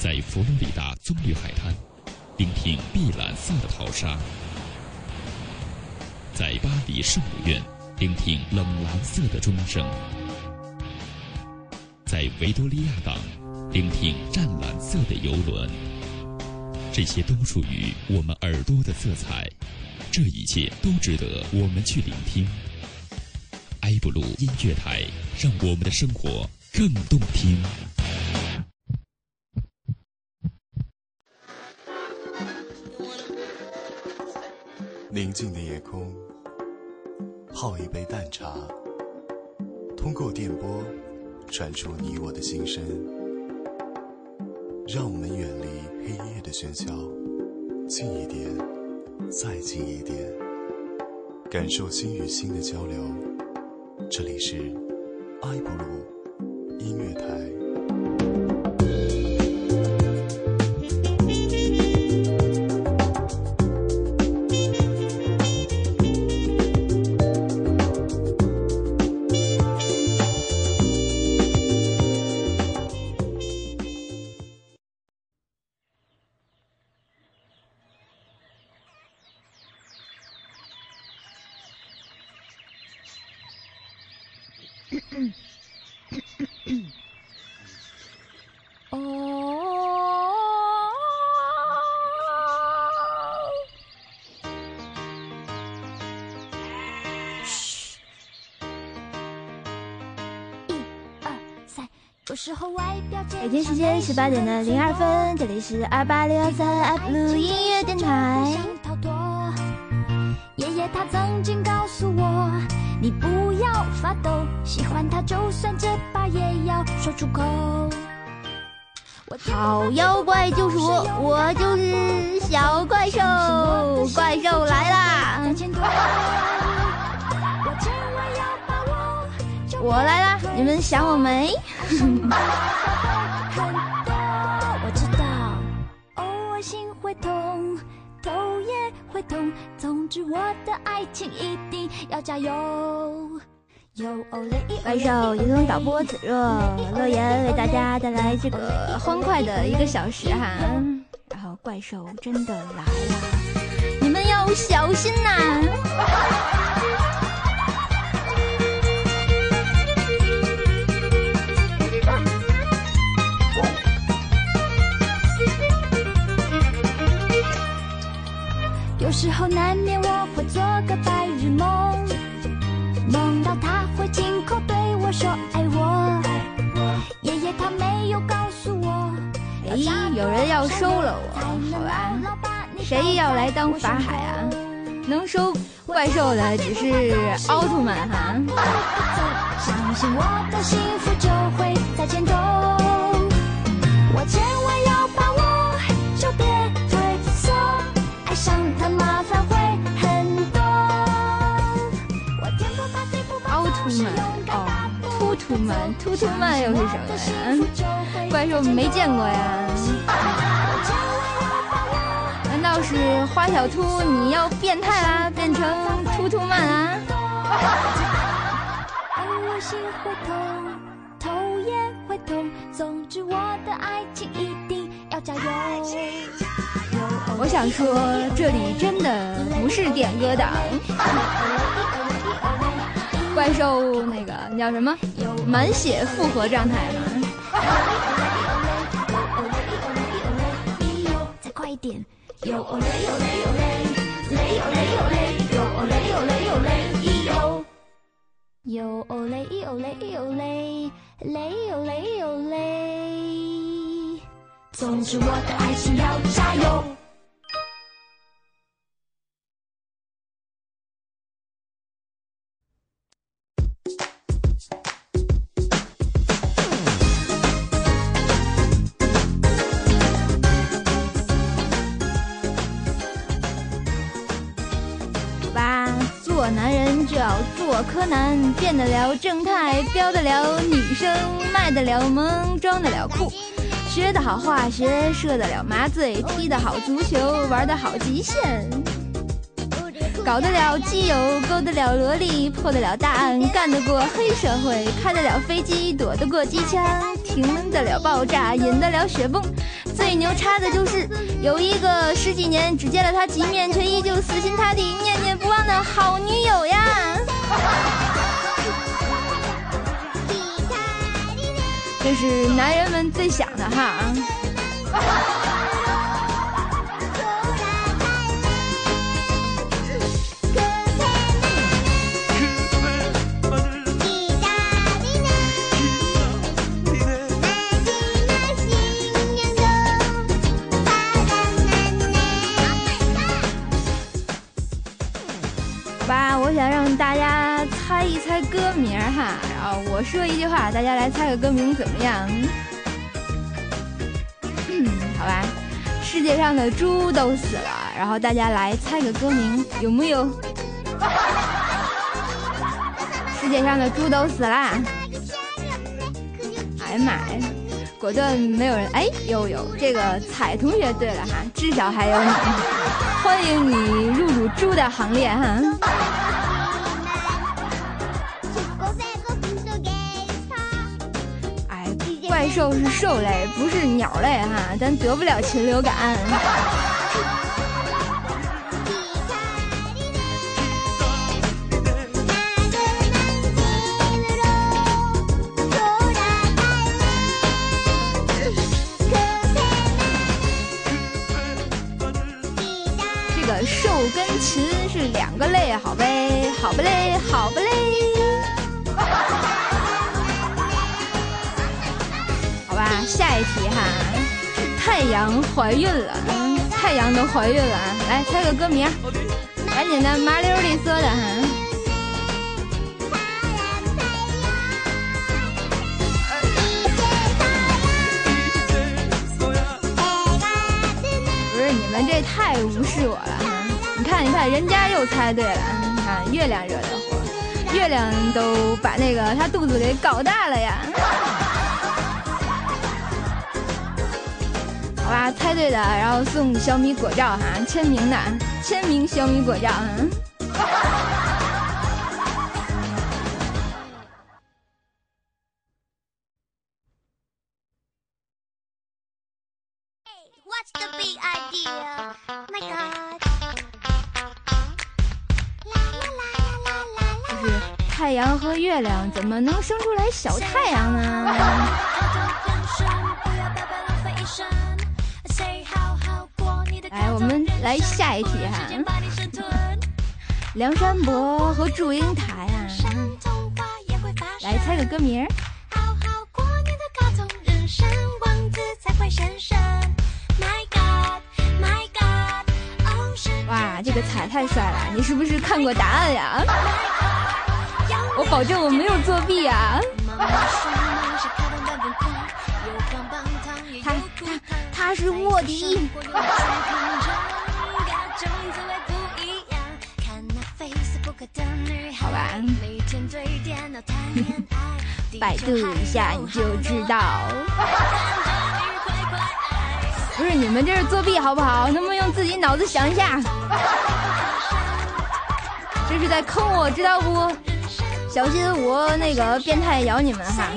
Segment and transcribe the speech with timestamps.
[0.00, 1.74] 在佛罗里达棕榈海滩，
[2.38, 4.16] 聆听碧蓝色的淘沙；
[6.32, 7.62] 在巴黎圣母院，
[7.98, 9.84] 聆听冷蓝色的钟声；
[12.06, 13.18] 在维多利亚港，
[13.70, 15.68] 聆听湛蓝色的游轮。
[16.90, 19.50] 这些都属于我们耳朵的色彩，
[20.10, 22.48] 这一切都值得我们去聆听。
[23.80, 25.02] 埃布鲁音乐台，
[25.38, 27.62] 让我们的生活更动听。
[35.12, 36.06] 宁静的夜空，
[37.52, 38.54] 泡一杯淡茶，
[39.96, 40.84] 通过电波
[41.48, 42.80] 传出你我的心声。
[44.86, 45.66] 让我们远离
[45.98, 46.94] 黑夜的喧嚣，
[47.88, 48.56] 近一点，
[49.28, 50.32] 再近一点，
[51.50, 53.02] 感受心与心的交流。
[54.08, 54.72] 这里是
[55.42, 57.59] 埃布鲁音乐台。
[103.28, 108.56] 北京时间十八点的零二分，这里是二八六幺三 F 路音乐电台。
[110.56, 112.50] 爷爷他曾经告诉我，
[113.00, 114.30] 你不要发抖，
[114.64, 117.42] 喜欢他就算结巴也要说出口。
[119.52, 120.78] 好妖怪救赎，
[121.20, 123.20] 我就是小怪兽，
[124.14, 125.40] 怪兽来啦！
[129.82, 131.54] 我来啦，你们想我没？
[139.20, 139.52] 会痛。
[139.76, 142.50] 总之，我的爱情一定要加油。
[144.82, 146.34] 怪兽，移动导播子若
[146.96, 150.48] 乐言为大家带来这个欢快的一个小时哈。
[151.28, 152.88] 然后，怪兽真的来了，
[154.00, 156.69] 你们要小心呐！
[169.10, 171.98] 有时候难免我会做个白日梦，
[173.10, 176.22] 梦到他会亲口对我说爱我。
[177.22, 179.12] 爷爷他没有告诉我。
[179.68, 179.74] 哎，
[180.14, 182.68] 有人要收了我，好吧？
[182.78, 184.46] 谁要来当法海啊？
[185.08, 185.52] 能收
[185.84, 187.12] 怪兽的只是
[187.48, 188.36] 奥特曼哈。
[189.58, 190.22] 相信我
[190.52, 191.28] 的幸福就
[191.58, 192.32] 会在前头，
[194.14, 195.29] 我千万要把
[205.50, 207.58] 突曼，突突曼又是什么呀？
[208.30, 209.66] 怪兽没见过呀？
[212.44, 215.68] 难道是花小兔你要变态啦，变成
[216.16, 216.94] 突突曼啊？
[227.36, 227.84] 我想说，
[228.36, 230.52] 这里真的不是点歌档。
[233.34, 234.94] 怪兽那个你叫什么？
[235.46, 236.92] 满血复活状态？
[241.40, 242.04] 再快一点！
[242.42, 243.60] 有哦嘞有嘞有嘞，
[244.30, 245.14] 嘞有嘞有嘞，
[245.54, 246.68] 有哦嘞有嘞有嘞，
[247.26, 247.30] 有。
[248.62, 250.90] 有哦嘞有嘞有嘞，
[251.20, 254.20] 嘞有嘞有嘞。
[254.72, 256.99] 总之我的爱情要加油。
[278.60, 281.08] 变得了正太，飙得了女生，
[281.50, 283.32] 卖得了萌，装得了酷，
[283.88, 287.18] 学得好化学，射得了麻醉，踢得好足球，
[287.48, 288.68] 玩得好极限，
[290.22, 291.16] 搞得了基友，
[291.48, 296.84] 勾得了萝莉，破得了大案，干得过黑社会，开得了飞机，躲得过机枪，
[297.24, 299.42] 停得了爆炸，引得了雪崩。
[299.96, 301.08] 最牛叉的就是
[301.42, 307.16] 有一个十几年只见了他几面，却依旧死心塌地、念念不忘的好女友呀！
[312.02, 315.49] 这是男人们最想的哈。
[338.42, 342.28] 歌名哈，然后我说一句话，大家来猜个歌名怎么样？
[344.68, 344.86] 嗯，
[345.18, 345.42] 好吧。
[346.02, 350.28] 世界上的猪都死了，然后大家来猜个歌名，有木有？
[353.40, 354.72] 世界上的猪都死啦！
[356.84, 357.38] 哎呀妈呀，
[357.98, 362.30] 果断没有人哎，有有这个彩同学对了哈，至少还有你，
[363.22, 365.60] 欢迎你入主猪的行列哈。
[372.50, 375.94] 兽是兽类，不是鸟类哈，咱得不了禽流感。
[393.36, 397.89] 这个兽跟禽是两个类，好呗，好不嘞，好不嘞。
[403.40, 403.80] 一题哈，
[404.78, 406.12] 太阳怀孕了，
[406.70, 408.86] 太阳都怀孕了啊，来猜个歌名，
[409.66, 411.16] 赶紧的，麻溜里说的哈。
[421.54, 423.64] 不是你们这太无视我了哈，
[423.96, 425.62] 你看你看人家又猜对了，
[425.96, 427.16] 你看月亮惹的祸，
[427.72, 430.82] 月亮都把那个他肚子给搞大了呀。
[435.10, 438.16] 哇，猜对的，然后送小米果照哈，签名的，
[438.62, 439.84] 签名小米果照哈。
[457.28, 457.60] 就是
[457.90, 461.36] 太阳和月亮怎么能生出来小太阳呢？
[466.90, 468.58] 来，我们来下一题哈。
[470.54, 472.66] 梁山伯和祝英台啊，
[474.42, 475.24] 来猜个歌名。
[483.48, 484.92] 哇，这个彩太帅了！
[484.94, 486.42] 你是不是看过答案呀？
[488.16, 489.80] 我保证我没有作弊啊。
[494.90, 495.88] 他他是卧底。
[501.96, 502.30] 好吧，
[505.20, 507.22] 百度一下你就知道。
[510.16, 511.68] 不是你们这是作弊好不好？
[511.68, 513.20] 能不能用自己脑子想一下？
[515.88, 517.32] 这是在坑我，知道不？
[518.12, 520.48] 小心我那个变态咬你们哈！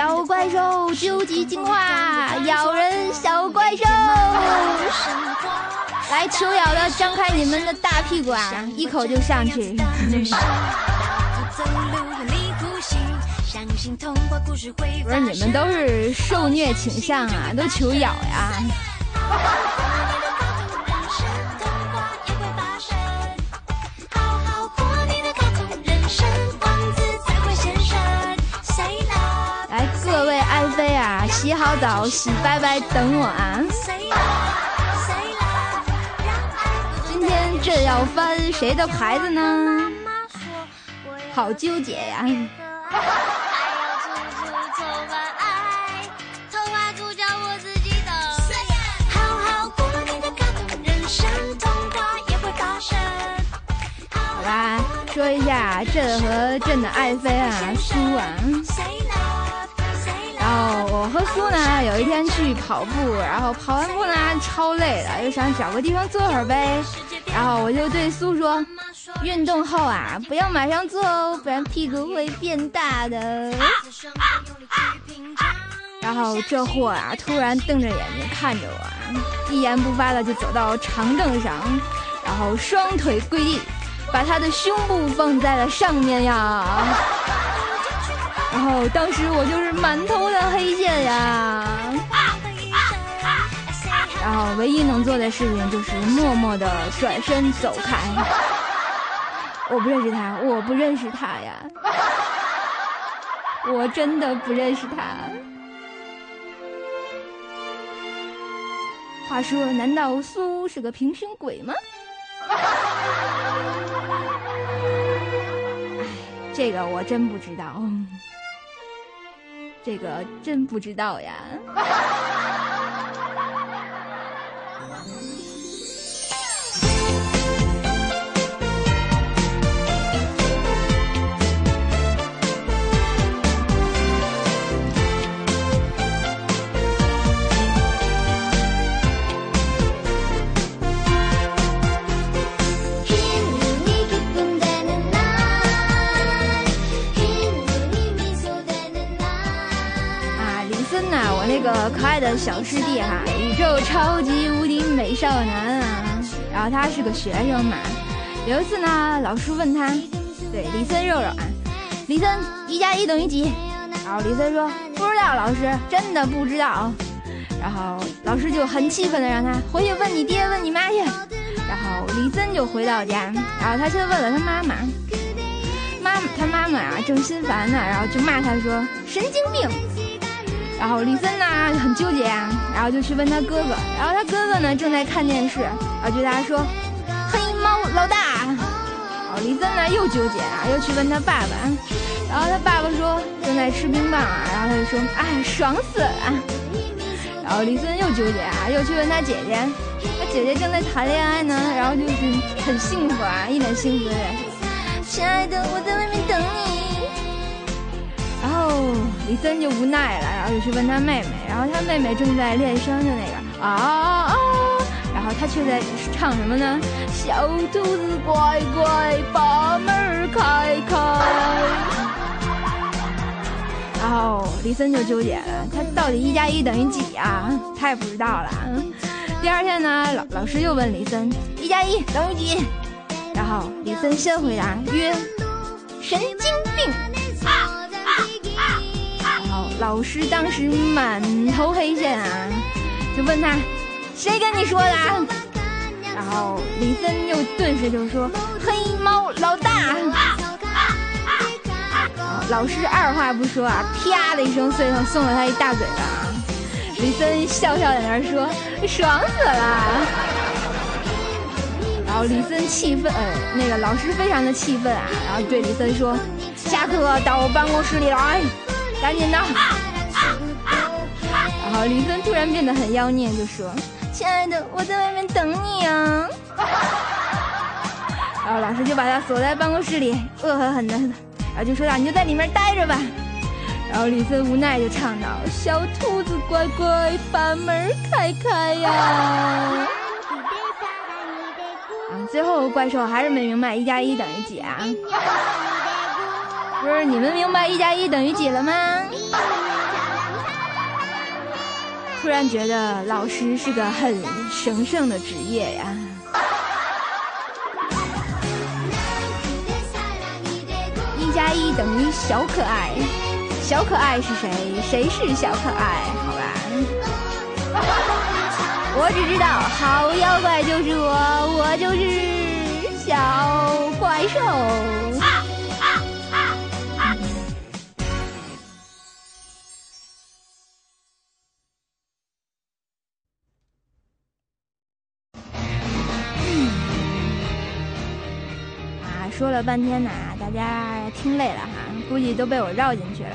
[0.00, 3.84] 小怪兽究极进化，咬人小怪兽，
[6.10, 9.76] 来求咬的张开你们的大屁股啊，一口就上去。
[15.04, 18.54] 不是你们都是受虐倾向啊，都求咬呀。
[31.70, 33.60] 洗好澡，洗白白，等我啊！
[37.06, 39.88] 今天这要翻谁的牌子呢？
[41.32, 42.26] 好纠结呀！
[54.10, 54.80] 好吧，
[55.14, 58.26] 说一下朕和朕的爱妃啊，苏啊。
[60.92, 66.82] 我和苏呢有一天去跑步，然后跑完步呢超累了，又想找个地方坐会儿呗。
[67.32, 68.64] 然后我就对苏说，
[69.22, 73.54] 运动后啊，不要马上做哦，不然屁股会变大的。
[76.02, 81.54] 然后这货啊，突然瞪着眼睛看着我，一言不发的就走到长凳上，
[82.24, 83.60] 然后双腿跪地，
[84.12, 86.64] 把他的胸部放在了上面呀。
[88.52, 91.64] 然后当时我就是满头的黑线呀。
[94.22, 96.68] 然后唯一能做的事情就是默默的
[97.00, 97.96] 转身走开。
[99.70, 101.54] 我不认识他，我不认识他呀，
[103.72, 104.96] 我真的不认识他。
[109.28, 111.72] 话说，难道苏是个平胸鬼吗？
[112.48, 112.56] 哎，
[116.52, 117.80] 这个我真不知道，
[119.82, 121.34] 这个真不知道呀。
[155.20, 156.22] 少男啊！
[156.50, 157.76] 然后他是个学生嘛。
[158.46, 159.90] 有一次呢，老师问他，
[160.50, 161.36] 对李森肉肉啊，
[162.06, 162.26] 李森
[162.66, 163.52] 一加一等于几？
[164.02, 166.90] 然后李森说不知道，老师真的不知道。
[167.60, 170.96] 然后老师就很气愤的让他回去问你爹问你妈去。
[171.00, 174.76] 然后李森就回到家，然后他先问了他妈妈，
[176.00, 178.72] 妈他妈妈啊正心烦呢，然后就骂他说
[179.06, 179.68] 神经病。
[180.80, 181.44] 然后李森呢
[181.78, 186.66] 很纠结啊，然后就去问他哥哥，然后他哥哥呢正在看电视，然后对他说
[187.30, 188.16] ：“黑猫老大。”
[189.28, 191.54] 然后李森呢又纠结啊，又去问他爸爸，
[192.30, 196.10] 然后他爸爸说正在吃冰棒啊，然后他就说：“哎，爽死了。”
[197.44, 199.58] 然后李森又纠结啊，又去问他姐姐，
[200.18, 202.14] 他姐姐正在谈恋爱呢，然后就是
[202.64, 204.34] 很幸福啊，一脸幸福的脸，
[205.06, 206.09] 亲爱的，我在外面。
[208.60, 208.92] 后
[209.28, 214.36] 李森就无奈了，然后就去问他妹妹，然后他妹妹正在练声的那个啊啊啊，
[215.14, 215.80] 然后他却在
[216.12, 216.78] 唱什么呢？
[217.12, 220.96] 小兔子乖乖把门开开。
[224.02, 227.50] 然后李森就纠结了，他到底一加一等于几啊？
[227.78, 228.50] 他也不知道了。
[229.40, 232.66] 第二天呢，老老师又问李森一加一等于几？
[233.34, 235.12] 然后李森先回答曰：
[236.02, 237.19] 神经病。
[239.80, 241.22] 老师当时满
[241.52, 242.28] 头黑线啊，
[243.16, 243.56] 就问他，
[244.14, 244.90] 谁跟你说的？
[246.14, 248.30] 然后李森又顿时就说，
[248.62, 249.96] 黑猫老大。
[252.50, 256.02] 老师二话不说啊，啪的一声碎送送了他一大嘴巴。
[256.98, 258.46] 李森笑笑在那儿说，
[258.86, 260.06] 爽死了。
[262.06, 263.18] 然后李森气愤，呃，
[263.54, 266.14] 那个老师非常的气愤啊，然后对李森说，
[266.54, 268.42] 下课到我办公室里来。
[269.00, 269.38] 赶紧的！
[271.64, 273.72] 然后李森突然变得很妖孽，就说
[274.12, 276.28] ：“亲爱的，我在外面等你啊！”
[278.44, 282.98] 然后老师就把他锁在办公室里，恶狠狠的，然后就说道：“你就在里面待着吧。”
[283.90, 288.90] 然后李森无奈就唱道：“小兔子乖乖，把门开开呀！”
[292.10, 294.78] 啊，最后怪兽还是没明白一加一等于几啊？
[296.80, 298.72] 不是你们明白一加一等于几了吗？
[302.22, 305.84] 突然觉得老师是个很神圣的职业呀。
[311.18, 312.90] 一加一等于小可爱，
[313.62, 314.50] 小可爱是谁？
[314.82, 316.02] 谁是小可爱？
[316.24, 316.42] 好吧。
[318.96, 321.12] 我只知道好妖怪就是我，
[321.58, 322.00] 我就是
[322.98, 323.14] 小
[323.98, 324.40] 怪兽。
[339.50, 341.68] 说了半天呢，大家听累了哈，
[342.08, 343.30] 估计都被我绕进去了。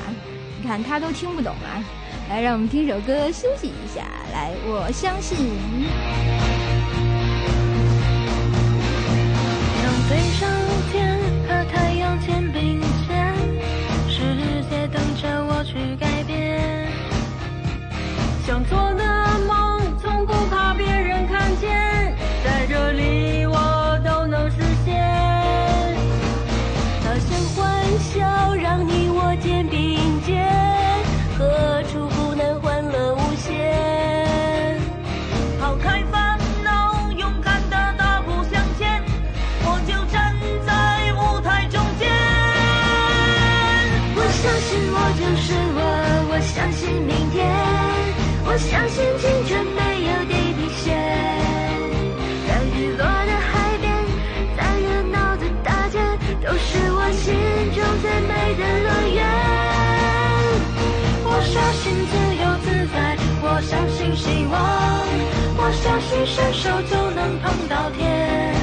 [0.61, 1.83] 你看他都听不懂啊，
[2.29, 4.05] 来，让我们听首歌休息一下。
[4.31, 5.37] 来，我相信。
[9.83, 10.49] 让悲伤，
[66.35, 68.54] 伸手就能碰到天。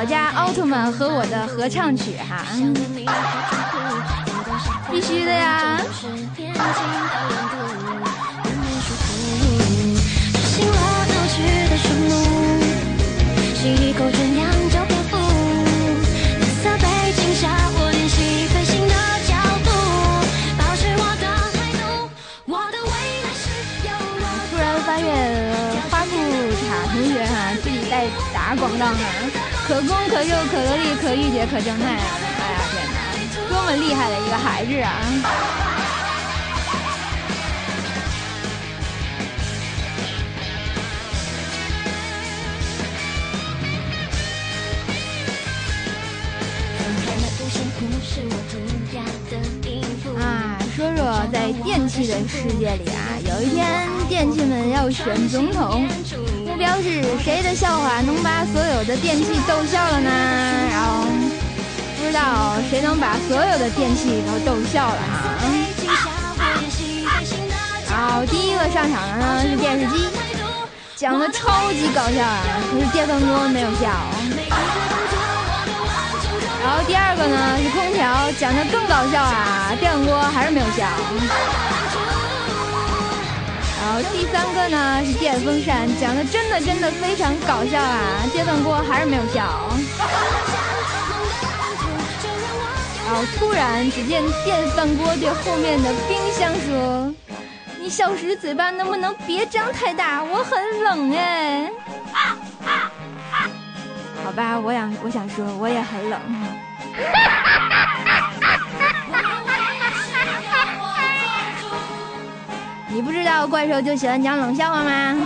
[0.00, 2.42] 我家奥特曼和我的合唱曲哈，
[4.90, 5.78] 必须的呀。
[29.70, 32.02] 可攻可受可得力可御姐可正太啊！
[32.40, 32.98] 哎呀天哪，
[33.48, 34.90] 多么厉害的一个孩子啊！
[50.18, 55.86] 啊，说说在电器的世界里啊，有一天电器们要选总统，
[56.60, 60.10] 标是谁的笑话能把所有的电器逗笑了呢？
[60.70, 61.06] 然后
[61.96, 65.40] 不知道谁能把所有的电器都逗笑了啊？
[67.88, 70.06] 然后第一个上场的呢是电视机，
[70.96, 73.88] 讲的超级搞笑啊，可是电饭锅没有笑。
[76.62, 80.84] 然后第二个呢是空调，讲的更搞笑啊，电饭锅还是没有笑。
[83.90, 89.68] 然后第三个呢是电风扇，讲的真的真的非常搞笑啊，电饭锅还是没有笑。
[93.04, 97.12] 然后突然，只见电饭锅对后面的冰箱说
[97.82, 100.22] ：“你小时嘴巴能不能别张太大？
[100.22, 101.68] 我很冷哎。”
[104.22, 106.20] 好吧，我想我想说我也很冷。
[112.92, 115.16] 你不知道怪兽就喜欢讲冷笑话吗？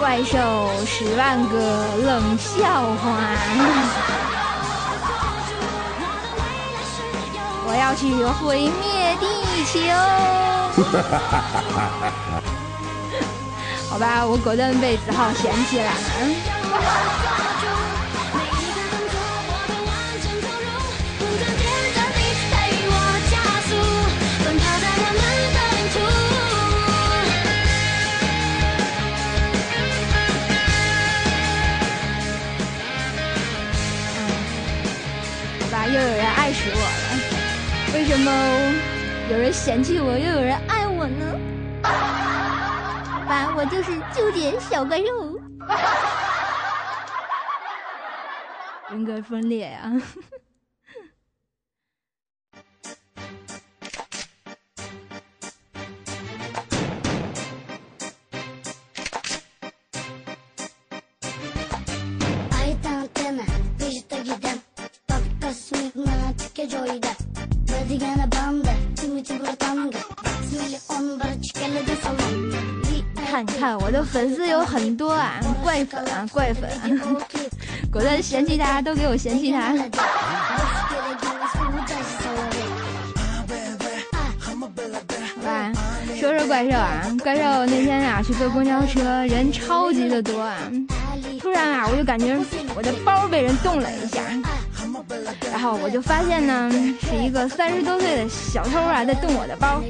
[0.00, 1.58] 怪兽十万个
[1.98, 3.36] 冷笑话，
[7.66, 9.26] 我要去毁灭地
[9.66, 10.57] 球。
[13.88, 15.90] 好吧，我果断被子浩嫌弃了。
[35.90, 36.86] 又有人爱死我了，
[37.94, 38.30] 为什么
[39.30, 41.38] 有人嫌弃我，又有人爱我呢？
[41.82, 45.38] 好吧，我就是纠结小怪兽，
[48.88, 49.92] 人格分裂呀。
[73.40, 76.82] 你看，我的粉丝有很多啊，怪粉啊，怪粉啊，
[77.92, 79.74] 果断嫌弃他，都给我嫌弃他。
[85.34, 85.72] 好吧，
[86.18, 90.56] 说说怪兽啊，怪兽那天啊去坐公交车，人超级的多啊，
[91.40, 92.36] 突然啊我就感觉
[92.74, 94.20] 我的包被人动了一下。
[95.50, 96.70] 然后我就发现呢，
[97.00, 99.80] 是一个三十多岁的小偷啊，在动我的包。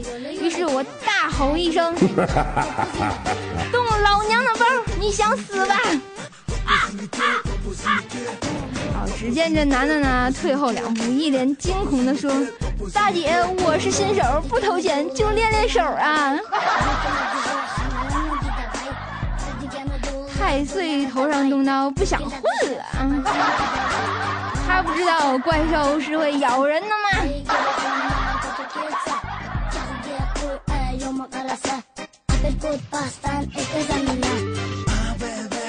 [0.41, 1.95] 于是我大吼一声
[3.71, 4.67] ：“动老娘的包，
[4.99, 5.77] 你想死吧！”
[8.93, 12.29] 好，只见这男的呢，退后两步，一脸惊恐的说
[12.93, 16.35] ：“大姐，我是新手，不投钱，就练练手啊！”
[20.37, 22.41] 太岁头上动刀，不想混
[22.77, 22.85] 了。
[24.67, 27.11] 他不知道怪兽是会咬人的吗？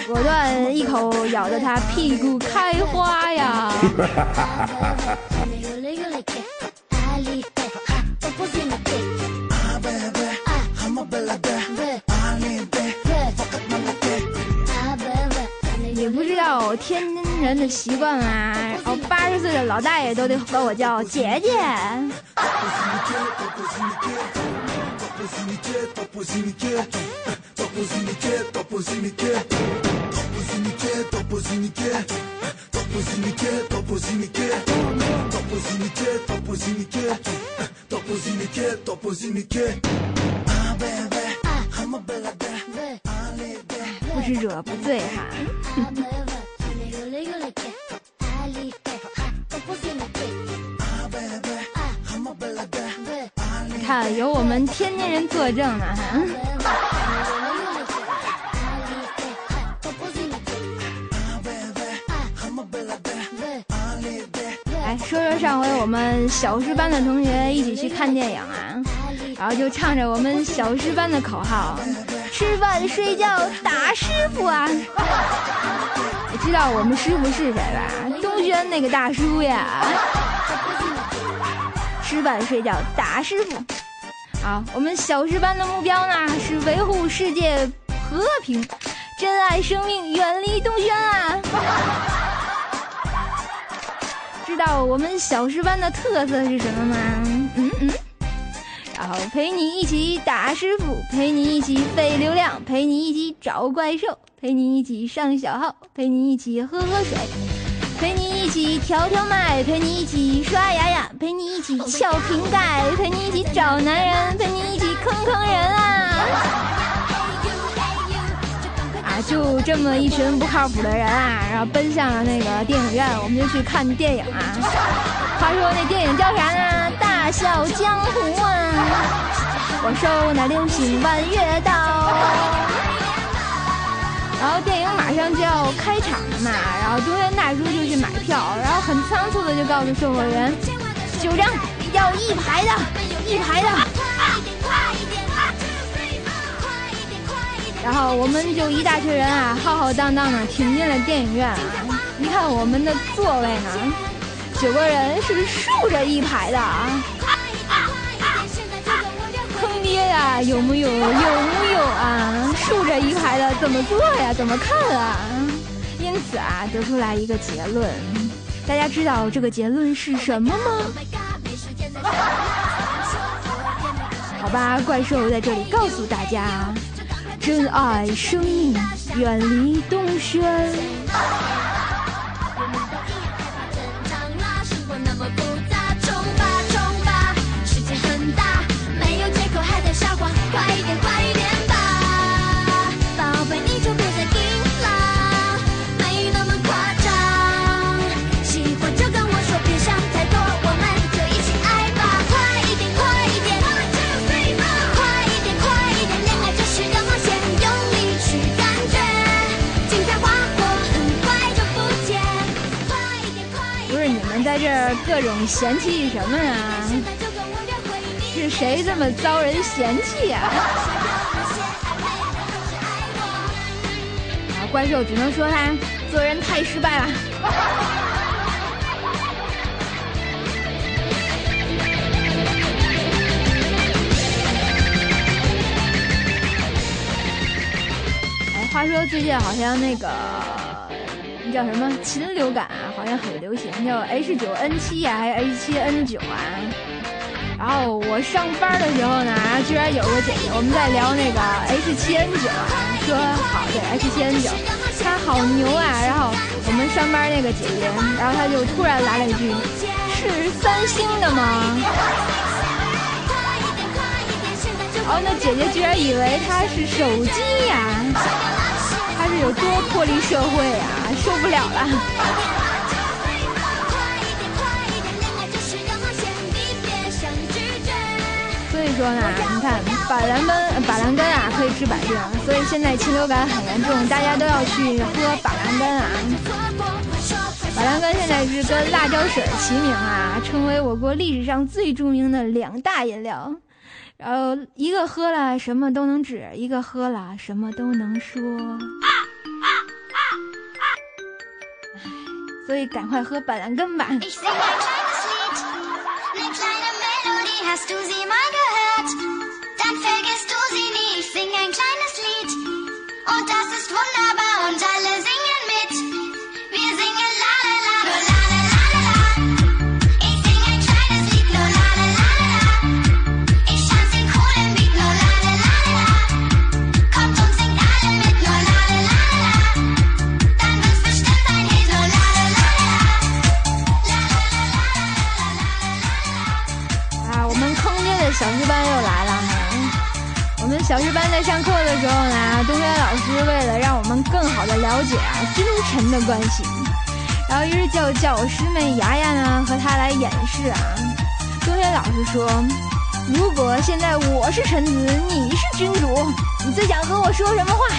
[0.07, 3.71] 果断一口咬得他屁股开花呀！
[15.93, 18.55] 你不知道天津人的习惯吗？
[18.85, 21.51] 哦，八十岁的老大爷都得管我叫姐姐。
[44.13, 46.18] 不吃者不醉哈。
[53.89, 56.03] 看，有我们天津人作证呢，哈。
[64.85, 68.77] 哎，说说上回我们小师班的同学一起去看电影啊，
[69.39, 71.79] 然后就唱着我们小师班的口号：
[72.31, 74.69] 吃饭、睡觉、打师傅啊！
[76.31, 77.89] 你知道我们师傅是谁吧？
[78.21, 79.83] 东轩那个大叔呀！
[82.03, 83.63] 吃饭、睡觉、打师傅。
[84.41, 87.69] 好，我们小师班的目标呢是维护世界
[88.09, 88.65] 和平，
[89.19, 91.37] 珍爱生命，远离东轩啊！
[94.47, 96.95] 知道我们小师班的特色是什么吗？
[97.55, 97.91] 嗯嗯。
[98.97, 107.17] 然后陪你一起打师傅，陪你一起费流量，陪你一起找怪兽，陪你一起上小号，陪你一起喝喝水，
[107.99, 116.25] 陪你一起调调麦，陪你一起刷牙牙，陪你一起撬瓶盖，陪你一起找男人，陪你一起坑坑人啊！
[119.03, 124.55] 啊，就这么一群不靠谱的人啊，然后奔向了那个电影院，我们就去看电影啊。
[125.37, 126.91] 话说那电影叫啥呢？
[127.01, 128.47] 大笑江湖啊！
[129.83, 132.88] 我收那流星弯月刀。
[134.39, 136.49] 然后电影马上就要开场了嘛，
[136.81, 140.53] 然后东元大叔就去买票，然后很仓促的就告诉售货员，
[141.21, 141.45] 九张
[141.91, 142.71] 要一排的，
[143.27, 143.67] 一排的。
[147.83, 151.57] 然后我们就一大群人啊，浩浩荡荡的挺进了电影院啊。
[152.17, 153.93] 你看我们的座位呢，
[154.61, 156.89] 九个人是竖着一排的啊。
[160.09, 160.89] 呀，有木有？
[160.89, 162.53] 有木有啊？
[162.57, 164.33] 竖着一排的怎么做呀？
[164.33, 165.15] 怎么看啊？
[165.99, 167.87] 因此啊，得出来一个结论，
[168.67, 170.81] 大家知道这个结论是什么吗？
[174.41, 176.73] 好吧，怪兽在这里告诉大家：
[177.39, 178.73] 珍爱生命，
[179.15, 180.73] 远离东轩。
[215.21, 216.55] 各种嫌弃什么呀？
[218.21, 220.39] 是谁这么遭人嫌弃呀？
[224.47, 225.75] 啊，怪兽只能说他
[226.09, 227.07] 做人太失败了。
[238.71, 240.09] 话说最近好像那个
[241.43, 241.51] 那。
[241.51, 242.69] 叫什么禽流感？
[243.09, 246.37] 像很流行，叫 H 九 N 七呀，还是 H 七 N 九啊？
[247.57, 249.33] 然后我上班的时候呢，
[249.67, 251.41] 居然有个姐姐，我们在聊那个
[251.73, 252.69] H 七 N 九啊，
[253.09, 254.51] 说好对 H 七 N 九，
[255.01, 255.89] 它好牛啊。
[256.05, 256.29] 然后
[256.67, 259.49] 我们上班那个姐姐，然后她就突然来了一句
[260.13, 261.81] ：“是三星的吗？”
[265.01, 267.41] 然后那姐姐居然以为它是手机
[267.73, 268.05] 呀。
[269.17, 271.09] 她是有多脱离社会啊！
[271.25, 272.58] 受不了了。
[278.95, 279.21] 说呢，
[279.53, 286.05] 你看板蓝根，板蓝根啊可以治百病，所以现在禽流感很严重，大家都要去喝板蓝根啊。
[287.75, 293.53] 板蓝根现在是跟辣椒水齐名啊，成为我国历史上最著名的两大饮料。
[294.17, 298.41] 然后一个喝了什么都能治，一个喝了什么都能说。
[302.67, 304.07] 所以赶快喝板蓝根吧。
[311.17, 312.51] ich sing ein kleines Lied.
[313.25, 315.28] Und das ist wunderbar und alle sind
[340.89, 346.63] 小学班在上课的时候呢，东轩老师为了让我们更好的了解啊君臣的关系，
[347.47, 350.79] 然后于是叫叫我师妹牙牙呢和他来演示啊。
[351.63, 352.51] 东轩老师说
[353.31, 354.91] ：“如果现在我是臣子，
[355.29, 356.07] 你是君主，
[356.65, 357.95] 你最想和我说什么话？”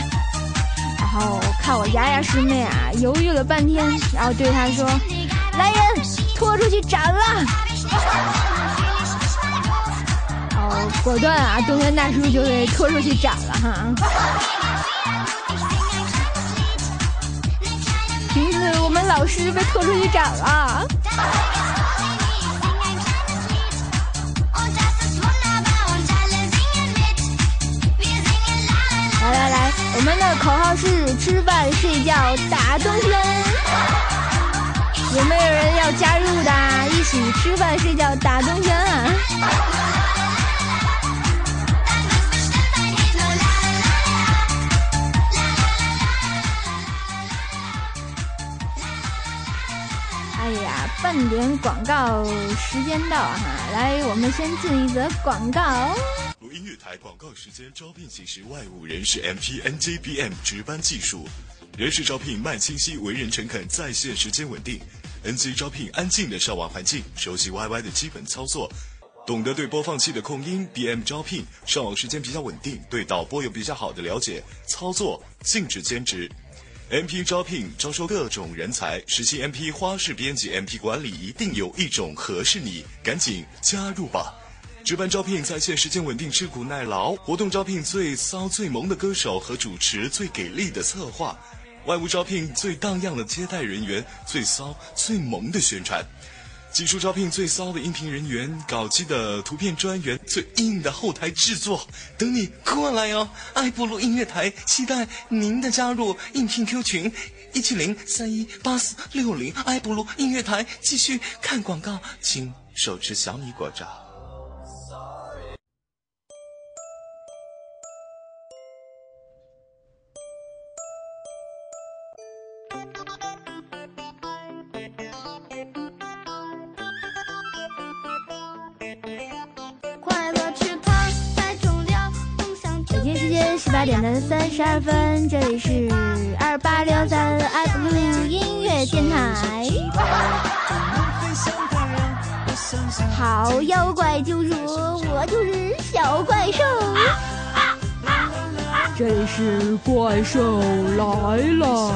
[0.98, 4.84] 然后看我牙牙师妹啊犹豫了半天，然后对他说
[5.56, 5.80] ：“来人，
[6.34, 7.20] 拖出去斩了。”
[11.10, 11.60] 果断啊！
[11.66, 13.68] 东轩大叔就被拖出去斩了哈。
[18.32, 20.86] 平时我们老师被拖出去斩了。
[29.20, 32.14] 来来来，我们的口号是吃饭睡觉
[32.48, 33.10] 打东轩。
[35.16, 36.52] 有没有人要加入的？
[36.92, 39.89] 一起吃饭睡觉打东轩啊！
[51.02, 52.24] 半点广告
[52.56, 55.62] 时间到哈，来，我们先进一则广告。
[56.40, 61.26] 录音乐台广告时间，招聘形式外务人士 M P N J B M 值班技术，
[61.78, 64.78] 人事招聘慢清晰，为人诚恳，在线时间稳定。
[65.22, 68.70] N G 招聘安静的上网环境，熟悉 Y Y 的基本操作，
[69.26, 70.68] 懂得对播放器的控音。
[70.74, 76.30] B M 招聘上网时间比较稳定，对导播有比较好的了解，操作禁止兼职。
[76.92, 84.34] M P 招聘招收各种人才，实习 M P 花式编辑，M P 管理一定有一种合适你，赶紧加入吧！
[84.84, 87.14] 值班招聘在线时间稳定，吃苦耐劳。
[87.14, 91.38] 活动招聘最骚最萌的歌手和主持，最给力的策划。
[91.86, 96.04] 外务招聘最荡漾的接待人员，最骚最萌的宣传。
[96.72, 103.28] 技术招聘最骚的音频人员，搞基的图片专员，最硬的后台制作，等你过来哦！
[103.54, 107.12] 爱布鲁音乐台期待您的加入，应聘 Q 群
[107.52, 109.52] 一七零三一八四六零。
[109.64, 114.09] 爱布鲁音乐台继续看广告，请手持小米果照。
[133.70, 135.88] 十八点的三十二分，这里是
[136.40, 139.64] 二八六三 F 六音乐电台。
[143.16, 146.64] 好妖怪就说我就是小怪兽，
[148.98, 150.58] 这里是怪兽
[150.98, 151.92] 来了。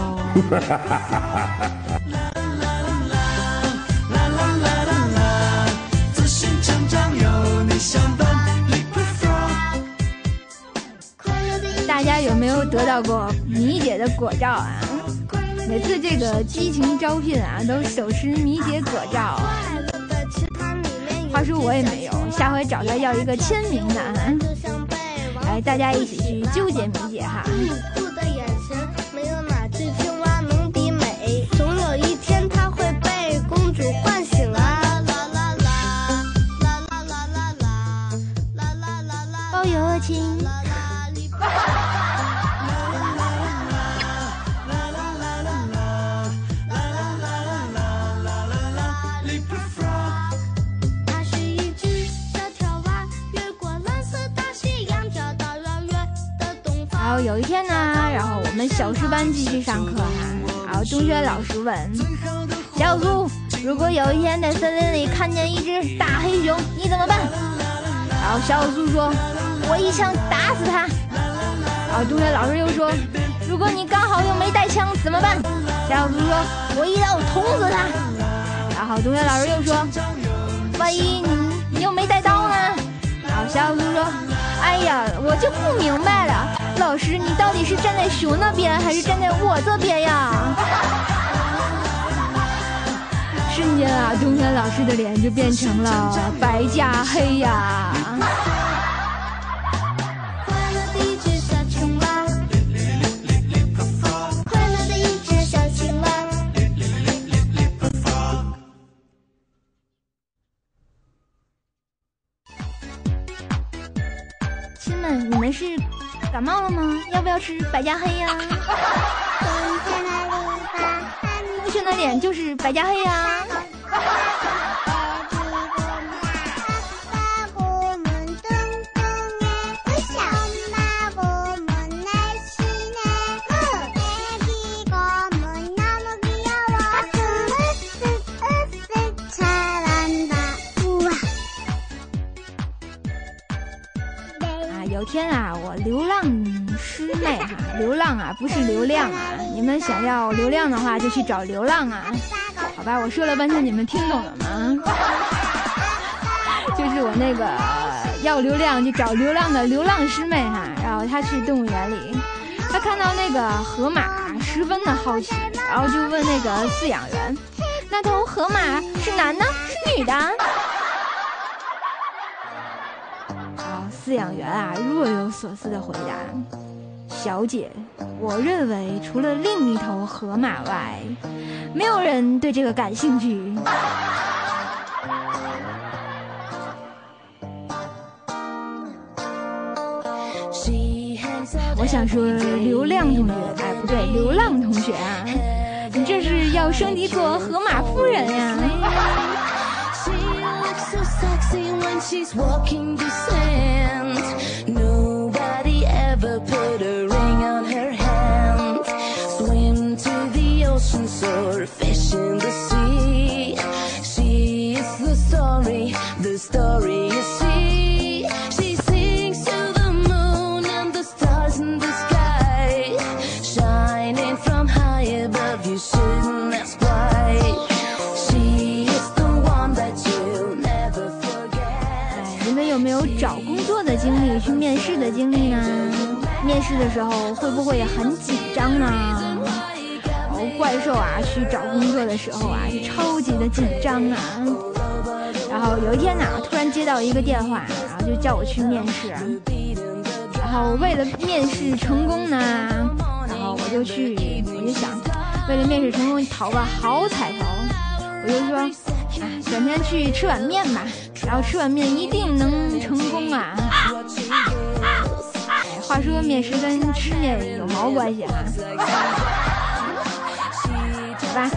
[12.95, 14.79] 到过米姐的果照啊？
[15.69, 19.37] 每次这个激情招聘啊，都手持米姐果照。
[21.33, 24.15] 话说我也没有，下回找她要一个签名的啊。
[25.45, 27.43] 来，大家一起去纠结米姐哈。
[59.33, 60.07] 继续上课哈，
[60.67, 61.77] 然后中学老师问
[62.77, 63.31] 小苏，
[63.65, 67.21] 如果有一天在森林里看见一只大黑熊，你怎么办？
[68.11, 69.13] 然后小苏说，
[69.69, 70.87] 我一枪打死它。
[71.89, 72.91] 然后中学老师又说，
[73.49, 75.39] 如果你刚好又没带枪怎么办？
[75.89, 76.45] 小苏说，
[76.77, 77.87] 我一刀捅死它。
[78.77, 79.87] 然后中学老师又说，
[80.79, 81.29] 万一你
[81.71, 82.55] 你又没带刀呢？
[83.27, 84.05] 然后小苏说，
[84.61, 90.55] 哎呀，我就不明白了，老师你到底是站在熊那边还是站在我这边呀？
[93.55, 97.93] 瞬间啊，中学老师的脸就变成了白加黑呀。
[100.45, 102.07] 快乐的一只小青蛙，
[104.45, 106.09] 快乐的一只小青蛙。
[114.81, 115.65] 亲们，你们是
[116.35, 117.01] 感冒了吗？
[117.13, 118.29] 要不要吃百家黑呀？
[121.63, 123.13] 同学的脸就是白加黑呀。
[123.13, 123.97] 啊，
[145.05, 146.23] 天啊，我流浪
[146.79, 149.19] 师妹哈、流浪啊，不是流量啊。
[149.55, 152.07] 你们想要流量的话，就去找流浪啊。
[152.77, 154.77] 好吧，我说了半天，你们听懂了吗？
[156.77, 157.49] 就是我那个
[158.23, 162.17] 要流量就找流浪的流浪师妹哈、然后她去动物园里，
[162.71, 165.35] 她看到那个河马，十分的好奇，
[165.71, 167.37] 然后就问那个饲养员，
[167.91, 170.13] 那头河马是男的，是女的？
[174.05, 176.11] 饲养员啊若有所思的回答
[177.09, 177.71] ：“小姐，
[178.21, 181.01] 我认为除了另一头河马外，
[181.73, 183.55] 没有人对这个感兴趣。”
[191.79, 193.33] 我想说，流量同学，
[193.63, 195.25] 哎，不对，流浪同学啊，
[195.93, 198.59] 你这是要升级做河马夫人呀
[235.05, 235.59] 的经历呢？
[236.47, 238.91] 面试的时候会不会很紧张呢？
[240.09, 244.17] 然后怪兽啊，去找工作的时候啊，就超级的紧张啊。
[245.51, 249.11] 然后有一天呢，突然接到一个电话，然后就叫我去面试。
[250.39, 252.39] 然后为了面试成功呢，
[253.29, 254.89] 然后我就去，我就想，
[255.51, 257.45] 为了面试成功讨个好彩头，
[258.25, 258.71] 我就说，哎，
[259.51, 260.81] 转天去吃碗面吧。
[261.27, 263.55] 然后吃碗面一定能成功啊！
[265.85, 268.33] 哎，话说面试跟吃面有毛关系啊？
[271.19, 271.51] 好吧，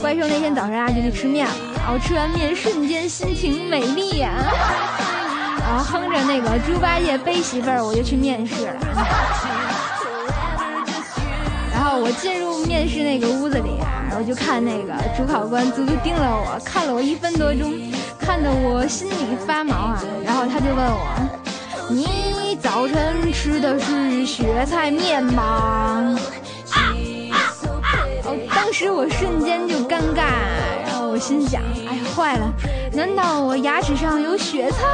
[0.00, 4.30] 怪兽那天早上啊就去吃面了，然后吃完面瞬间心情美丽呀，
[5.60, 8.74] 然后哼着那个猪八戒背媳妇儿，我就去面试了。
[11.72, 17.72] 然后我进入面试那个屋子里啊，然后就看那个主考官足足盯了我，看了我一分多钟。
[18.18, 20.00] 看得我心里发毛啊！
[20.24, 21.08] 然后他就问我
[21.90, 26.16] ：“你早晨吃的是雪菜面吗？”
[28.24, 30.22] 哦，当时我瞬间就尴尬，
[30.86, 32.52] 然后我心想：“哎呀，坏了，
[32.92, 34.84] 难道我牙齿上有雪菜？”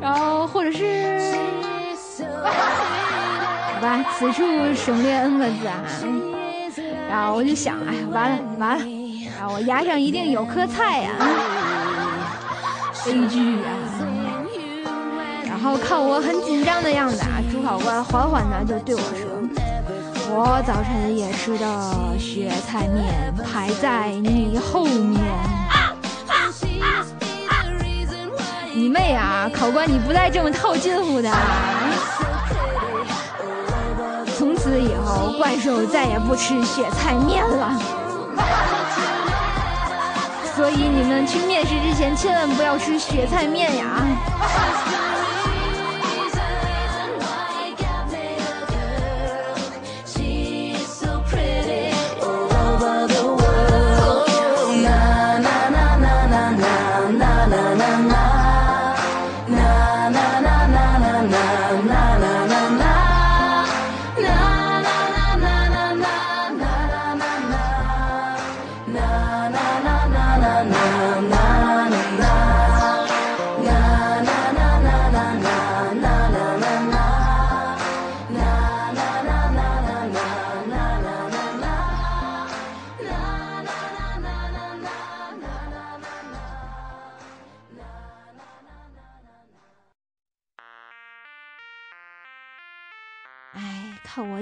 [0.00, 1.34] 然后或者是，
[2.44, 4.42] 好吧，此处
[4.74, 5.80] 省略 n 个字啊。
[7.08, 8.84] 然后我就想：“哎呀，完了，完了。”
[9.38, 11.10] 然后我牙上一定有颗菜呀，
[13.06, 13.70] 悲剧啊！
[15.64, 19.26] 然后看我很紧张的样子啊，主考官缓缓的就对我说
[20.28, 21.66] ：“我早晨也吃的
[22.18, 25.18] 雪菜面，排在你后面。”
[28.76, 29.48] 你妹啊！
[29.54, 31.38] 考官你不带这么套近乎的啊。
[34.36, 37.72] 从此以后，怪兽再也不吃雪菜面了。
[40.54, 43.86] 所以你们去面试之前千万不要吃雪菜面呀！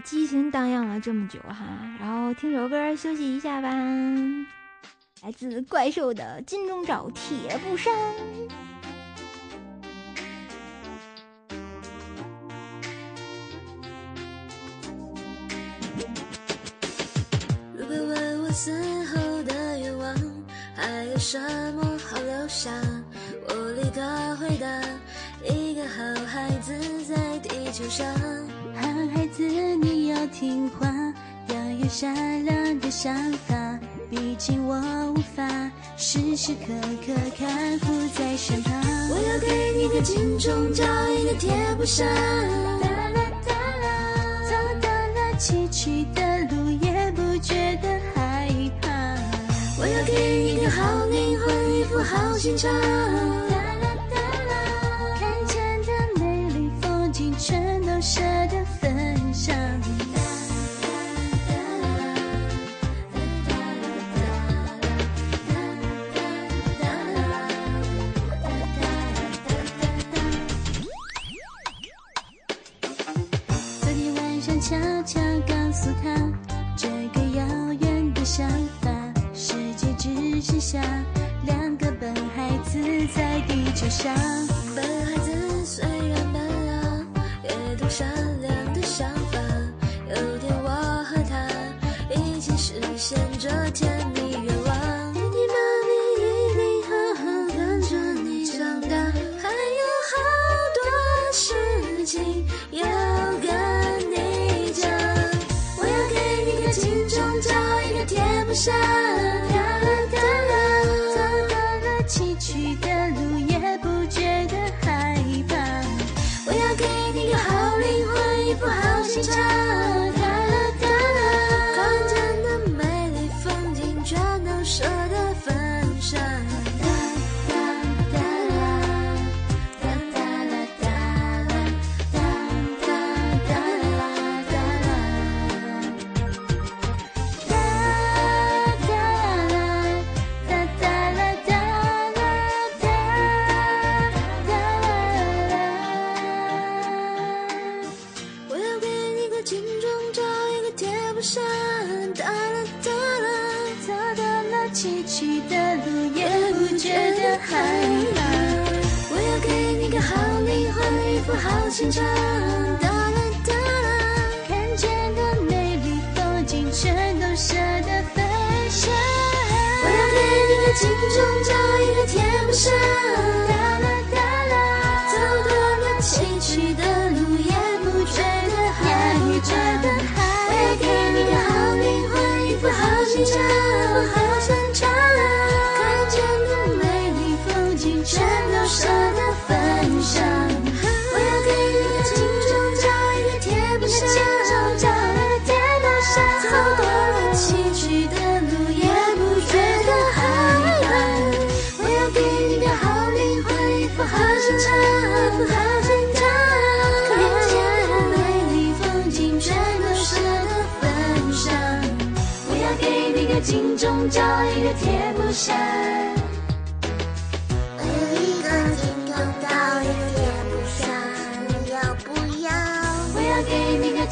[0.04, 1.64] 激情荡漾了这么久哈，
[2.00, 3.70] 然后听首歌休息一下吧。
[5.22, 7.94] 来自怪兽的《金钟罩铁布衫》。
[17.76, 18.72] 如果问我死
[19.04, 20.14] 后的愿望，
[20.74, 21.38] 还有什
[21.74, 22.70] 么好留下？
[23.48, 24.66] 我立刻回答：
[25.48, 26.72] 一个好孩子
[27.04, 28.06] 在地球上。
[28.74, 29.44] 好孩子，
[30.32, 30.88] 听话，
[31.48, 33.14] 要有善良的想
[33.46, 33.78] 法。
[34.10, 34.76] 毕竟我
[35.12, 35.46] 无法
[35.96, 36.72] 时时刻
[37.06, 38.72] 刻看护在身旁。
[39.10, 42.06] 我要给你个金钟罩，一个铁布衫。
[42.80, 48.48] 哒啦哒啦，走到了崎岖的路也不觉得害
[48.80, 48.88] 怕。
[49.78, 52.70] 我要给你个好灵魂，一副好心肠。
[83.14, 84.51] 在地球上。
[119.14, 119.61] 一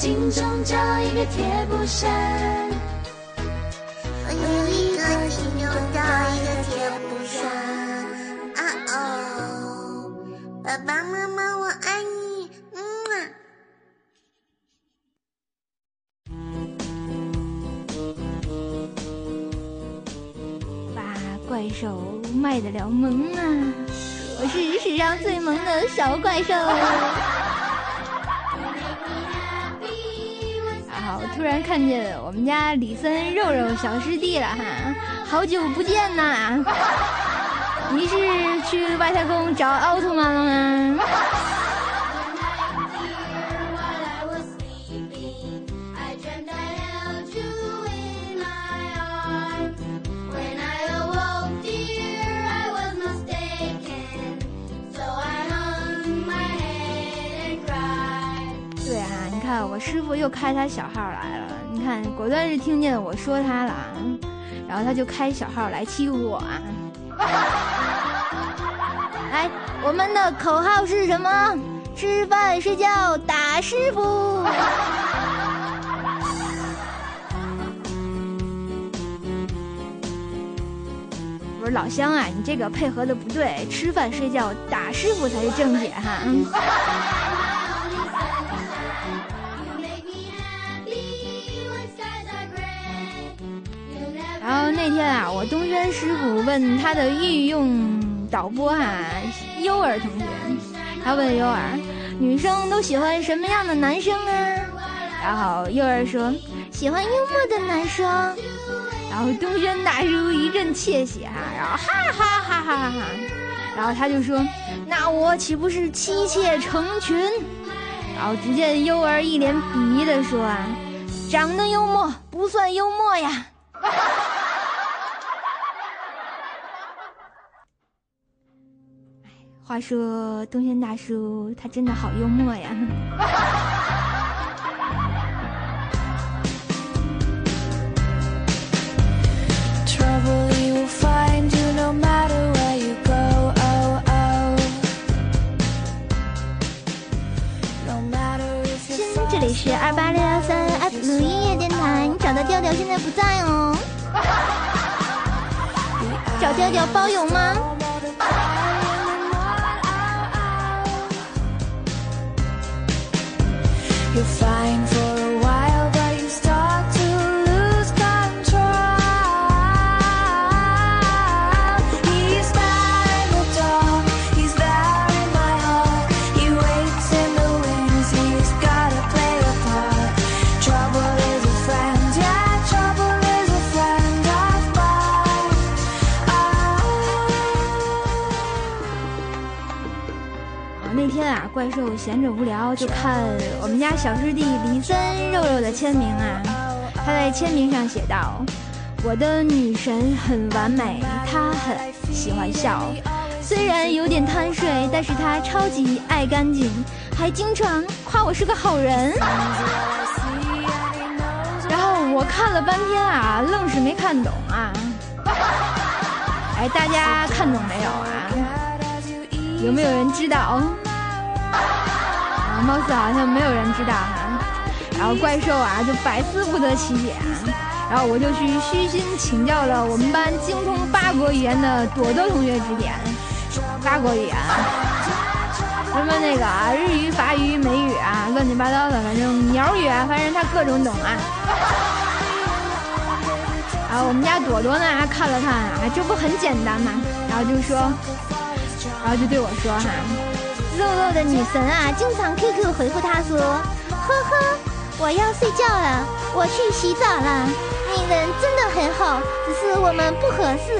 [0.00, 2.10] 给你个金钟罩，一个贴不上。
[4.24, 4.38] 我有
[4.68, 6.00] 一个金钟罩，
[6.32, 6.72] 一个贴
[7.06, 7.36] 不上。
[8.56, 8.58] 啊
[8.94, 8.96] 哦，
[10.64, 12.80] 爸爸妈妈，我爱你，嗯
[13.12, 13.14] 啊。
[20.96, 20.98] 把
[21.46, 22.00] 怪兽
[22.34, 23.38] 卖得了萌啊！
[24.40, 26.54] 我是史上最萌的小怪兽。
[31.40, 34.56] 突然看见我们家李森肉肉小师弟了哈，
[35.24, 36.62] 好久不见呐！
[37.96, 38.14] 你是
[38.68, 40.44] 去外太空找奥特曼了
[40.92, 41.02] 吗？
[59.90, 63.74] 师傅又开他小号来了，你看果断是听见我说他了，
[64.68, 66.62] 然后他就开小号来欺负我啊！
[69.32, 69.50] 来，
[69.82, 71.58] 我们的口号是什么？
[71.96, 74.00] 吃饭睡觉打师傅。
[81.60, 86.20] 我说老乡啊，你这个配合的不对，吃饭睡觉打师傅才是正解哈。
[86.26, 86.46] 嗯
[94.50, 99.06] 然后那天啊，我东轩师傅问他的御用导播啊，
[99.60, 100.24] 优儿同学，
[101.04, 101.78] 他问优儿，
[102.18, 104.58] 女生都喜欢什么样的男生啊？
[105.22, 106.34] 然后优儿说，
[106.72, 108.04] 喜欢幽默的男生。
[109.08, 113.06] 然后东轩大叔一阵窃喜哈，然后哈哈哈哈哈哈，
[113.76, 114.44] 然后他就说，
[114.84, 117.16] 那我岂不是妻妾成群？
[118.16, 120.66] 然后只见优儿一脸鄙夷的说啊，
[121.30, 123.46] 长得幽默不算幽默呀。
[129.62, 133.79] 话说东轩大叔他真的好幽默呀。
[149.50, 153.76] 里是二八六幺三 F 鲁音乐电台，你找的调调现在不在哦。
[156.40, 157.56] 找调调包邮吗
[164.14, 164.99] ？You're fine for
[191.60, 193.20] 怪兽闲着无聊就看
[193.60, 194.96] 我们家小师弟李森
[195.30, 196.40] 肉肉的签名啊，
[197.04, 198.42] 他在签名上写道
[199.04, 201.76] ：“我的女神很完美，她很
[202.10, 202.84] 喜欢笑，
[203.42, 206.70] 虽然有点贪睡，但是她超级爱干净，
[207.14, 209.12] 还经常夸我是个好人。”
[211.68, 214.72] 然后我看了半天啊，愣是没看懂啊。
[216.56, 218.32] 哎，大家看懂没有啊？
[219.62, 220.62] 有没有人知道？
[221.52, 224.38] 啊，貌似好像没有人知道哈。
[224.98, 227.14] 然后怪兽啊，就百思不得其解。
[227.90, 232.94] 然后我就去虚心请教了我们班精通八国语言的朵朵同学指点。
[233.82, 234.36] 八国语言，
[235.92, 241.18] 什么那个啊，日语、法语、美语啊，乱七八糟的，反正鸟语啊，反正他各种懂啊。
[243.90, 246.92] 然后我们家朵朵呢，还看了看啊，这不很简单吗？
[247.28, 247.90] 然后就说，
[249.02, 249.90] 然后就对我说哈，
[250.80, 253.62] 肉肉的女神啊，经常 QQ 回复他说，呵
[253.92, 254.56] 呵，
[254.98, 257.46] 我要睡觉了，我去洗澡了。
[257.92, 260.78] 你人真的很好，只是我们不合适。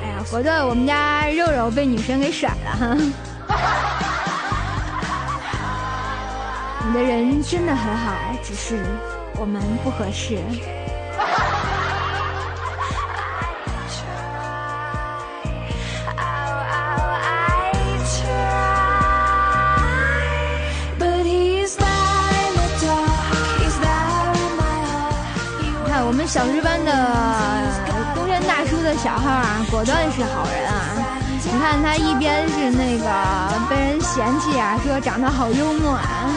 [0.00, 2.96] 哎呀，果断我们家肉肉被女神给甩了哈。
[6.88, 8.82] 你的人真的很好，只是
[9.38, 10.38] 我们不合适。
[26.36, 26.92] 小时班的
[28.14, 30.84] 东山大叔的小号啊，果断是好人啊！
[31.42, 33.08] 你看他一边是那个
[33.70, 36.28] 被人嫌弃啊，说长得好幽默啊，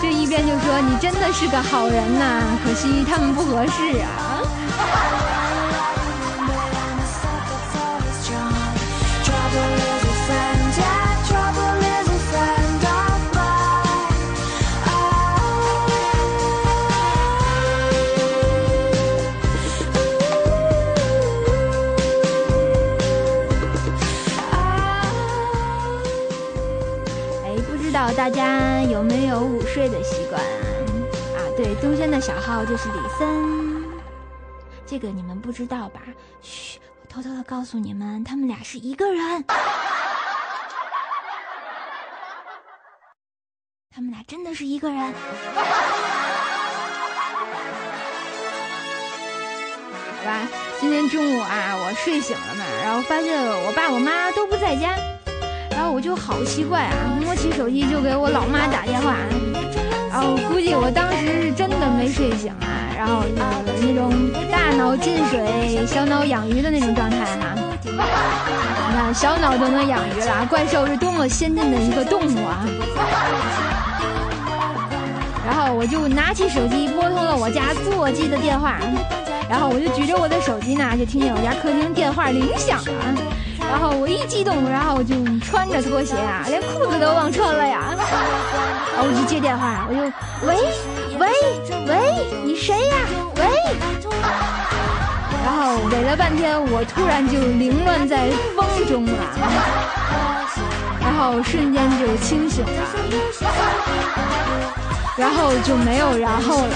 [0.00, 4.31] 这一边就说你真的是个好人呐、可惜他们不合适啊。
[27.92, 31.44] 不知道大家有没有午睡的习惯啊？
[31.54, 33.84] 对，东轩的小号就是李森，
[34.86, 36.00] 这个你们不知道吧？
[36.40, 39.44] 嘘，我偷偷的告诉你们，他们俩是一个人，
[43.94, 45.12] 他们俩真的是一个人。
[50.16, 50.48] 好吧，
[50.80, 54.96] 今天中午啊，我睡醒了嘛，然后发现我爸我妈都不在家。
[55.82, 59.16] 然后我就好奇怪啊，摸起手机就给我老妈打电话，
[60.08, 63.24] 然后估计我当时是真的没睡醒啊，然后
[63.66, 64.12] 就是那种
[64.48, 72.62] 大脑进水、小脑养鱼的那种状态哈、你看小脑都能养鱼了，怪兽是多么先进的一个动物啊！
[75.44, 78.78] 然后我就拿起手机拨通了我家座机的电话，
[79.50, 83.31] 然后我就举着我的手机呢，就听见我家客厅电话铃响了。
[83.72, 87.80] 然后我一激动，然后我就穿着拖鞋啊，连裤子都忘穿了呀。
[88.92, 90.02] 然后我就接电话，我就
[90.46, 90.54] 喂
[91.18, 91.26] 喂
[91.88, 91.96] 喂，
[92.44, 92.94] 你谁呀？
[93.36, 93.42] 喂。
[95.42, 99.24] 然后喂了半天，我突然就凌乱在风中了，
[101.00, 102.70] 然后瞬间就清醒了，
[105.16, 106.74] 然后就没有然后了。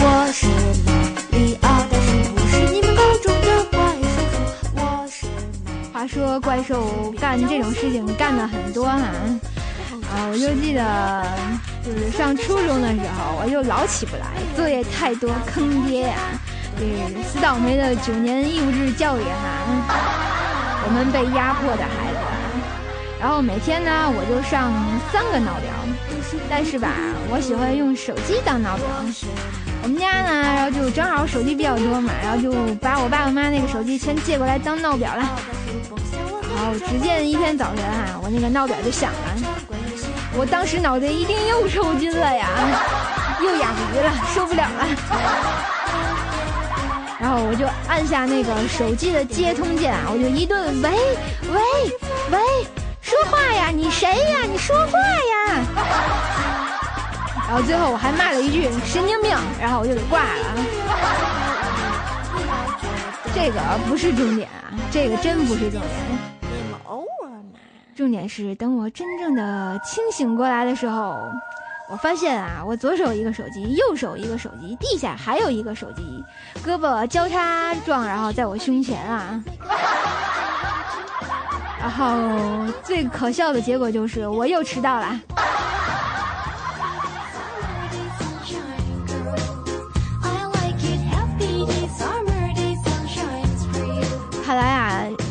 [0.00, 0.46] 我是
[0.86, 0.92] 马
[1.36, 4.62] 里奥，但是不是你们口中的怪叔叔。
[4.76, 4.78] 我
[5.10, 5.26] 是
[5.92, 6.00] 马。
[6.00, 9.00] 话说怪兽干这种事情干的很多哈、
[10.12, 11.26] 啊，我就记得
[11.84, 14.26] 就是上初中的时候，我就老起不来，
[14.56, 16.16] 作业太多，坑爹呀、
[16.78, 19.66] 这是死倒霉的九年义务制教育哈、
[20.86, 22.18] 我们被压迫的孩子。
[23.20, 24.72] 然后每天呢，我就上
[25.12, 25.68] 三个闹铃，
[26.50, 26.88] 但是吧，
[27.30, 28.86] 我喜欢用手机当闹表。
[29.82, 35.22] 我们家呢，然后就正好手机比较多嘛，然后就把我爸我妈那个手机全借过来当闹表了。
[36.56, 39.36] 然后只见一天早晨啊，我那个闹表就响了，
[40.34, 42.48] 我当时脑袋一定又抽筋了呀，
[43.40, 44.86] 又哑谜了，受不了了。
[47.20, 50.90] 然后我就按下那个手机的接通键啊，我就一顿喂
[51.52, 51.60] 喂
[52.30, 52.38] 喂，
[53.00, 54.42] 说话呀，你谁呀？
[54.50, 55.64] 你说话呀！
[57.48, 60.54] 然后最后我还骂了一句神经病，然后我就给挂了。
[63.34, 65.82] 这个不是重点啊，这个真不是重点。
[67.96, 71.18] 重点是等我真正的清醒过来的时候，
[71.90, 76.24] 我发现啊，我左手一个手机，右手一个手机，地下还有一个手机，
[76.62, 79.42] 胳膊交叉状，然后在我胸前啊。
[81.80, 85.20] 然后最可笑的结果就是我又迟到了。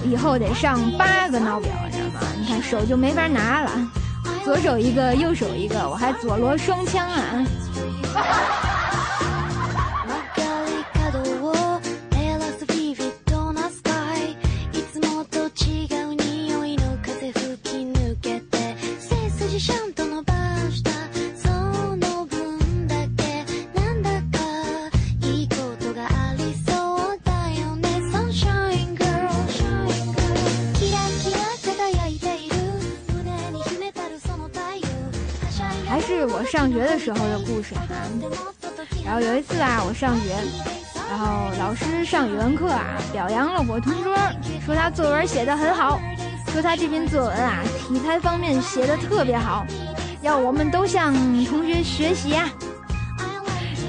[0.10, 2.28] 以后得上八个闹表，你知道吗？
[2.40, 3.72] 你看手就没法拿了。
[4.44, 7.46] 左手一个，右手一个，我还左罗双枪啊！
[36.52, 37.82] 上学的时候的故事哈。
[39.06, 40.36] 然后有一次啊，我上学，
[41.10, 44.16] 然后老师上语文课啊，表扬了我同桌，
[44.66, 46.00] 说他作文写得很好，
[46.52, 49.66] 说他这篇作文啊，题材方面写得特别好，
[50.22, 51.14] 要我们都向
[51.46, 52.50] 同学学习啊。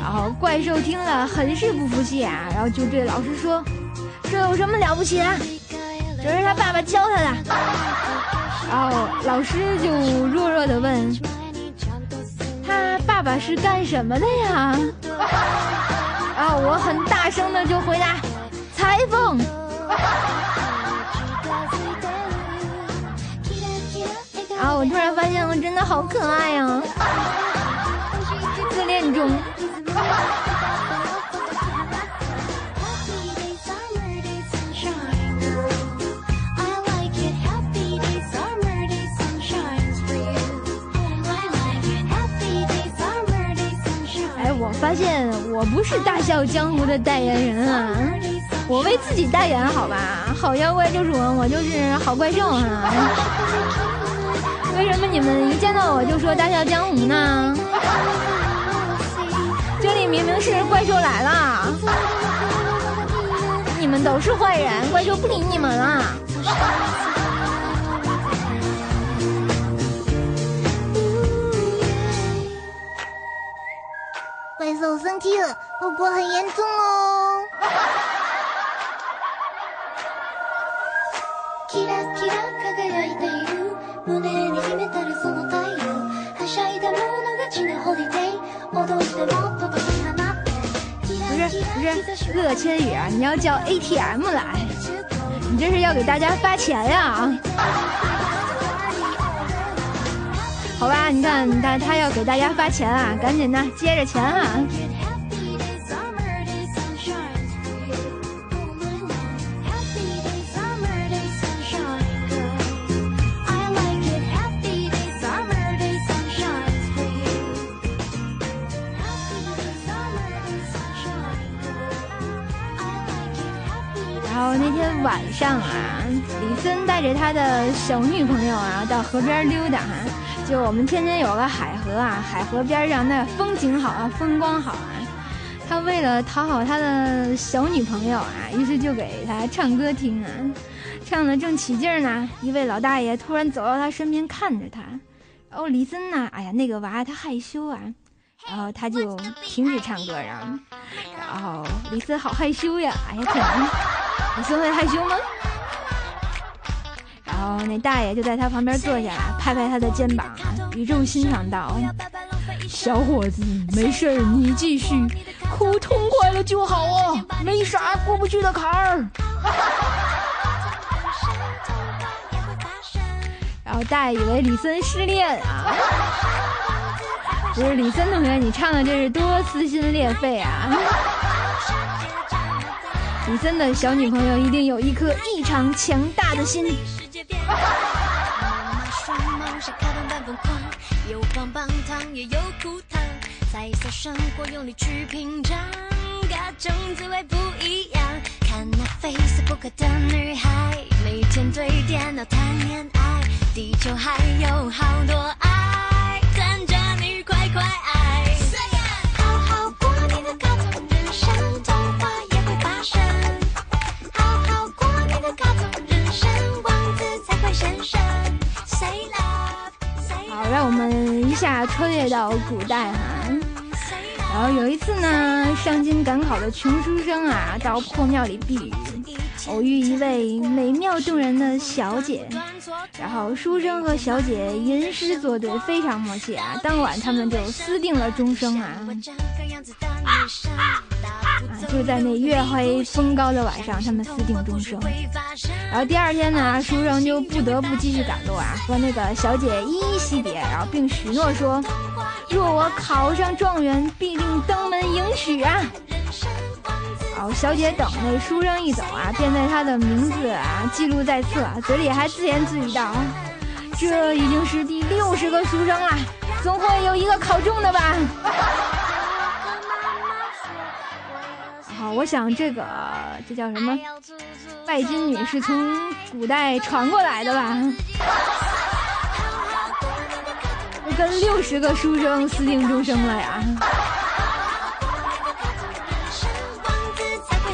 [0.01, 3.63] 然后怪兽听了很是不服气啊，然后就对老师说
[4.31, 5.25] ：“这有什么了不起的？
[6.23, 7.37] 这是他爸爸教他的。”
[8.71, 9.91] 然后老师就
[10.29, 11.13] 弱弱的问
[13.19, 14.79] ：“爸爸是干什么的呀？”
[16.39, 18.14] 然 后我很大声的就回答
[18.77, 19.37] ：“裁缝。”
[24.57, 26.81] 啊我突然发现我真的好可爱呀、
[28.71, 29.29] 自恋中。
[44.89, 47.91] 发现我不是大笑江湖的代言人啊，
[48.66, 50.34] 我为自己代言好吧？
[50.34, 52.91] 好妖怪就是我，我就是好怪兽啊！
[54.78, 57.55] 为什么你们一见到我就说大笑江湖呢？
[59.78, 61.68] 这里明明是怪兽来了，
[63.78, 66.03] 你们都是坏人，怪兽不理你们了。
[88.86, 90.51] 踊ってもっと解き放って
[91.30, 94.43] 不是不是，乐千羽啊，你要叫 ATM 来，
[95.51, 97.30] 你这是要给大家发钱呀、
[100.79, 104.61] 好吧，你看，你看他要给大家发钱啊，赶紧的接着钱啊！
[124.24, 126.05] 然后那天晚上啊，
[126.41, 129.87] 李森带着他的小女朋友啊到河边溜达哈、
[130.49, 134.88] 就我们天津有个海河啊，海河边上那风景好啊，风光好啊。
[135.68, 140.30] 他为了讨好他的小女朋友啊，于是就给他唱歌听啊，
[141.05, 144.80] 唱的正起劲儿呢，一位老大爷突然走到他身边看着他，
[145.51, 147.78] 然后李森呢，哎呀那个娃他害羞啊，
[148.49, 150.59] 然后他就停止唱歌啊，
[151.18, 153.68] 然后李森好害羞呀，哎呀可能！
[154.38, 155.14] 李森会害羞吗？
[157.49, 161.78] 然后那大爷就在他旁边坐下来，拍拍他的肩膀啊，语重心长道
[162.68, 163.42] ：“小伙子，
[163.74, 164.94] 没事儿，你继续，
[165.57, 168.99] 哭痛快了就好啊，没啥过不去的坎儿。
[173.64, 175.72] ”然后大爷以为李森失恋啊，
[177.55, 180.68] 不是李森同学，你唱的这是多撕心裂肺啊！
[183.31, 186.64] 你真的小女朋友一定有一颗异常强大的心。
[189.05, 190.59] 双眸下开动般疯狂，
[191.11, 192.99] 有棒棒糖也有苦糖，
[193.53, 195.59] 彩色生活用力去品尝，
[196.22, 198.03] 各种滋味不一样。
[198.41, 203.20] 看那 Facebook 的女孩，每天对电脑谈恋爱，
[203.55, 207.88] 地球还有好多爱，等着你快快爱。
[220.28, 222.99] 好，让我们一下穿越到古代哈。
[224.32, 228.72] 然后有一次呢，上京赶考的穷书生啊，到破庙里避雨，
[229.49, 232.28] 偶遇一位美妙动人的小姐，
[232.99, 236.59] 然后书生和小姐吟诗作对，非常默契啊。
[236.62, 238.73] 当晚他们就私定了终生啊。
[240.55, 240.81] 啊，
[241.69, 244.81] 就在那月黑风高的晚上，他们私定终生。
[245.71, 251.62] 然后第二天呢，书生就不得不继续赶路啊，和那个小姐依依惜别，然后并许诺说，
[252.31, 255.62] 若我考上状元，必定登门迎娶啊。
[257.19, 262.93] 好小姐等那书生一走啊，便在他的名字啊记录在册，嘴里还自言自语道
[263.77, 265.91] ：“这已经是第六十个书生了，
[266.45, 267.97] 总会有一个考中的吧。”
[271.77, 272.64] 好，我想这个
[273.29, 273.77] 这叫什么？
[274.64, 277.57] 拜金女是从古代传过来的吧？
[280.97, 283.43] 跟六十个书生私定终生了呀！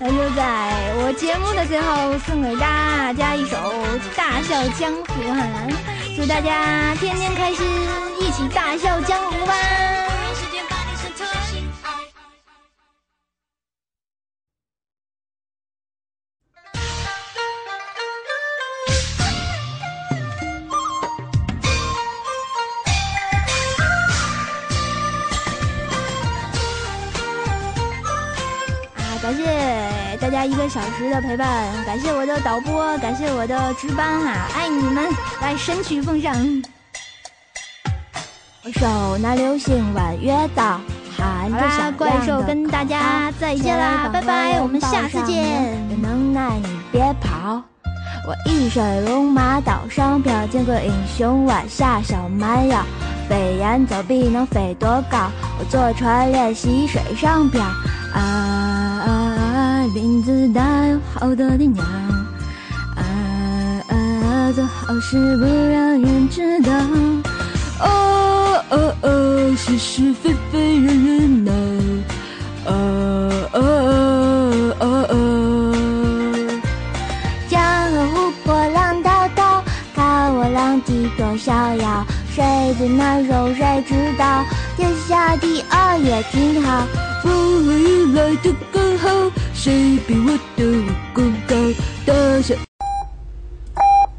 [0.00, 3.56] 那就在我节目的最后送给大家一首
[4.16, 5.44] 大笑江湖哈，
[6.16, 7.66] 祝大家天天开心，
[8.20, 9.97] 一起大笑江湖吧！
[30.78, 35.08] 小时的陪伴，感谢我的导播，感谢我的值班哈，爱你们！
[35.40, 36.32] 来神曲奉上。
[38.62, 40.80] 我手拿流星弯月刀，
[41.16, 45.76] 喊着小怪兽跟大家再见啦，拜拜，我们下次见。
[45.90, 47.60] 有能耐你别跑，
[48.24, 52.84] 我一身龙马岛上飘，见过英雄弯下小蛮腰，
[53.28, 55.28] 飞檐走壁能飞多高？
[55.58, 57.64] 我坐船练习水上漂。
[58.14, 58.67] 啊啊！
[59.94, 61.82] 林子大有好多的鸟，
[62.96, 64.52] 啊！
[64.54, 66.72] 做好事不让人知道，
[67.80, 68.64] 哦！
[69.56, 71.52] 是是非非人人闹，
[72.66, 75.14] 哦哦哦哦！
[77.48, 77.60] 江
[77.90, 79.64] 河湖泊浪滔滔，
[79.94, 84.44] 看我浪迹多逍遥，谁最难受谁知道？
[84.76, 86.86] 天下第二也挺好。
[87.22, 87.32] 风
[87.66, 89.08] 和雨来的刚好，
[89.58, 91.56] 谁比我的武功高？
[92.06, 92.54] 大笑